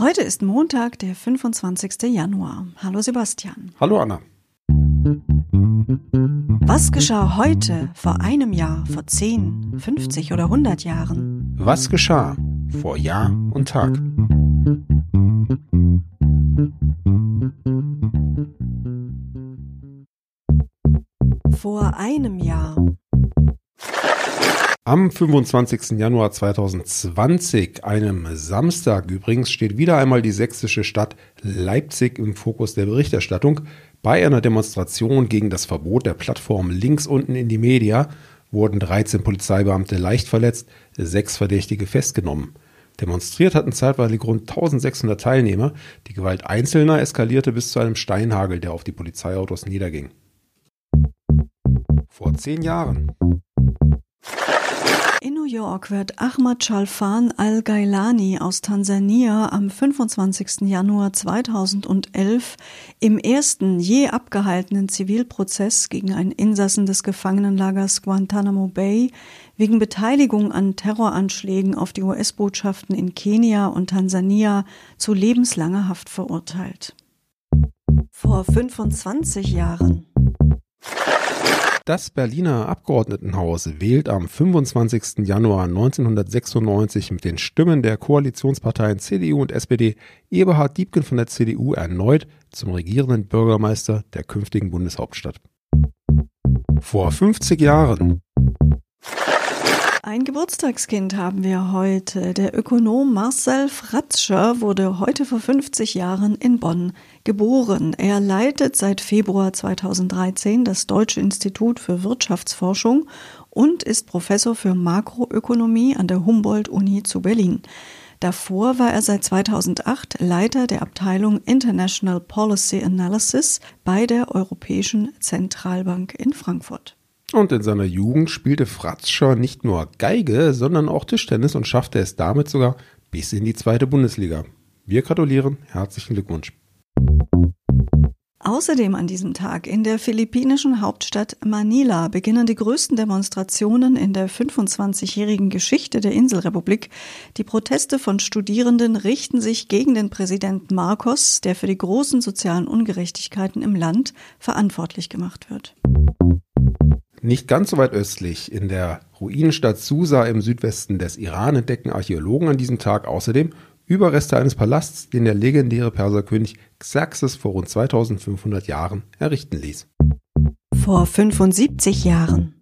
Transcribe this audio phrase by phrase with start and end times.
[0.00, 2.04] Heute ist Montag, der 25.
[2.14, 2.68] Januar.
[2.76, 3.72] Hallo Sebastian.
[3.80, 4.20] Hallo Anna.
[6.68, 11.52] Was geschah heute, vor einem Jahr, vor 10, 50 oder 100 Jahren?
[11.58, 12.36] Was geschah
[12.80, 14.00] vor Jahr und Tag?
[21.56, 22.76] Vor einem Jahr.
[24.88, 25.98] Am 25.
[25.98, 32.86] Januar 2020, einem Samstag übrigens, steht wieder einmal die sächsische Stadt Leipzig im Fokus der
[32.86, 33.60] Berichterstattung.
[34.00, 38.08] Bei einer Demonstration gegen das Verbot der Plattform links unten in die Media
[38.50, 42.54] wurden 13 Polizeibeamte leicht verletzt, sechs Verdächtige festgenommen.
[42.98, 45.74] Demonstriert hatten zeitweilig rund 1600 Teilnehmer.
[46.06, 50.08] Die Gewalt Einzelner eskalierte bis zu einem Steinhagel, der auf die Polizeiautos niederging.
[52.08, 53.12] Vor zehn Jahren.
[55.48, 60.68] York wird Ahmad Chalfan al-Gailani aus Tansania am 25.
[60.68, 62.56] Januar 2011
[63.00, 69.10] im ersten je abgehaltenen Zivilprozess gegen einen Insassen des Gefangenenlagers Guantanamo Bay
[69.56, 74.66] wegen Beteiligung an Terroranschlägen auf die US-Botschaften in Kenia und Tansania
[74.98, 76.94] zu lebenslanger Haft verurteilt.
[78.10, 80.07] Vor 25 Jahren.
[81.88, 85.26] Das Berliner Abgeordnetenhaus wählt am 25.
[85.26, 89.96] Januar 1996 mit den Stimmen der Koalitionsparteien CDU und SPD
[90.30, 95.36] Eberhard Diebken von der CDU erneut zum regierenden Bürgermeister der künftigen Bundeshauptstadt.
[96.78, 98.20] Vor 50 Jahren
[100.08, 102.32] ein Geburtstagskind haben wir heute.
[102.32, 107.92] Der Ökonom Marcel Fratzscher wurde heute vor 50 Jahren in Bonn geboren.
[107.92, 113.06] Er leitet seit Februar 2013 das Deutsche Institut für Wirtschaftsforschung
[113.50, 117.60] und ist Professor für Makroökonomie an der Humboldt-Uni zu Berlin.
[118.18, 126.14] Davor war er seit 2008 Leiter der Abteilung International Policy Analysis bei der Europäischen Zentralbank
[126.18, 126.97] in Frankfurt.
[127.32, 132.16] Und in seiner Jugend spielte Fratzscher nicht nur Geige, sondern auch Tischtennis und schaffte es
[132.16, 132.76] damit sogar
[133.10, 134.44] bis in die zweite Bundesliga.
[134.86, 136.52] Wir gratulieren, herzlichen Glückwunsch.
[138.40, 144.30] Außerdem an diesem Tag in der philippinischen Hauptstadt Manila beginnen die größten Demonstrationen in der
[144.30, 146.88] 25-jährigen Geschichte der Inselrepublik.
[147.36, 152.66] Die Proteste von Studierenden richten sich gegen den Präsidenten Marcos, der für die großen sozialen
[152.66, 155.74] Ungerechtigkeiten im Land verantwortlich gemacht wird.
[157.20, 162.48] Nicht ganz so weit östlich, in der Ruinenstadt Susa im Südwesten des Iran, entdecken Archäologen
[162.48, 163.50] an diesem Tag außerdem
[163.86, 169.88] Überreste eines Palasts, den der legendäre Perserkönig Xerxes vor rund 2500 Jahren errichten ließ.
[170.74, 172.57] Vor 75 Jahren.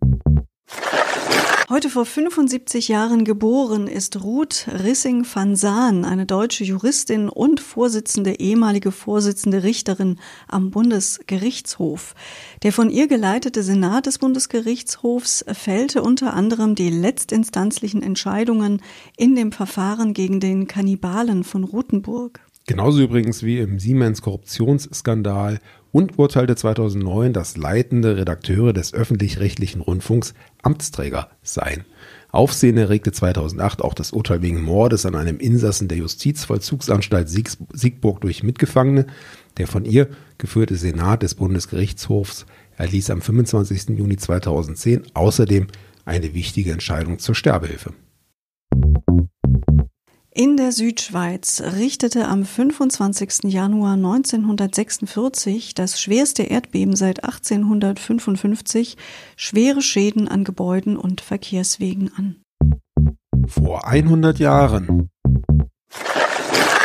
[1.68, 8.38] Heute vor 75 Jahren geboren ist Ruth Rissing van Saan, eine deutsche Juristin und Vorsitzende,
[8.38, 12.14] ehemalige Vorsitzende Richterin am Bundesgerichtshof.
[12.62, 18.80] Der von ihr geleitete Senat des Bundesgerichtshofs fällte unter anderem die letztinstanzlichen Entscheidungen
[19.16, 22.45] in dem Verfahren gegen den Kannibalen von Rothenburg.
[22.68, 25.60] Genauso übrigens wie im Siemens Korruptionsskandal
[25.92, 31.84] und urteilte 2009, dass leitende Redakteure des öffentlich-rechtlichen Rundfunks Amtsträger seien.
[32.32, 38.42] Aufsehen erregte 2008 auch das Urteil wegen Mordes an einem Insassen der Justizvollzugsanstalt Siegburg durch
[38.42, 39.06] Mitgefangene.
[39.58, 42.46] Der von ihr geführte Senat des Bundesgerichtshofs
[42.76, 43.96] erließ am 25.
[43.96, 45.68] Juni 2010 außerdem
[46.04, 47.94] eine wichtige Entscheidung zur Sterbehilfe.
[50.38, 53.44] In der Südschweiz richtete am 25.
[53.44, 58.98] Januar 1946 das schwerste Erdbeben seit 1855
[59.34, 62.36] schwere Schäden an Gebäuden und Verkehrswegen an.
[63.46, 65.08] Vor 100 Jahren.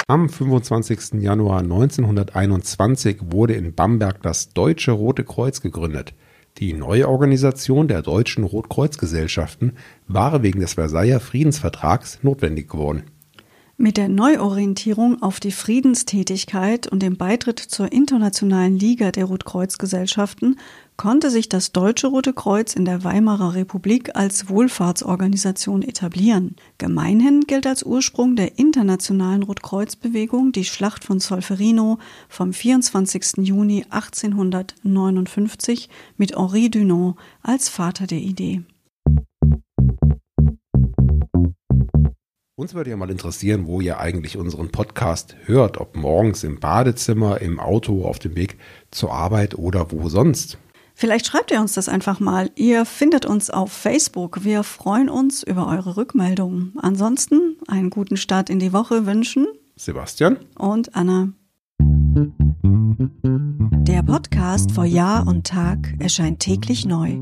[0.07, 1.22] Am 25.
[1.22, 6.13] Januar 1921 wurde in Bamberg das Deutsche Rote Kreuz gegründet.
[6.59, 9.73] Die neue Organisation der deutschen Rotkreuzgesellschaften
[10.07, 13.03] war wegen des Versailler Friedensvertrags notwendig geworden.
[13.81, 20.59] Mit der Neuorientierung auf die Friedenstätigkeit und dem Beitritt zur Internationalen Liga der Rotkreuzgesellschaften
[20.97, 26.57] konnte sich das Deutsche Rote Kreuz in der Weimarer Republik als Wohlfahrtsorganisation etablieren.
[26.78, 31.97] Gemeinhin gilt als Ursprung der internationalen Rotkreuzbewegung die Schlacht von Solferino
[32.29, 33.37] vom 24.
[33.37, 38.61] Juni 1859 mit Henri Dunant als Vater der Idee.
[42.61, 47.41] Uns würde ja mal interessieren, wo ihr eigentlich unseren Podcast hört, ob morgens im Badezimmer,
[47.41, 48.59] im Auto, auf dem Weg
[48.91, 50.59] zur Arbeit oder wo sonst.
[50.93, 52.52] Vielleicht schreibt ihr uns das einfach mal.
[52.53, 54.43] Ihr findet uns auf Facebook.
[54.43, 56.73] Wir freuen uns über eure Rückmeldungen.
[56.79, 61.29] Ansonsten einen guten Start in die Woche wünschen Sebastian und Anna.
[63.87, 67.22] Der Podcast vor Jahr und Tag erscheint täglich neu.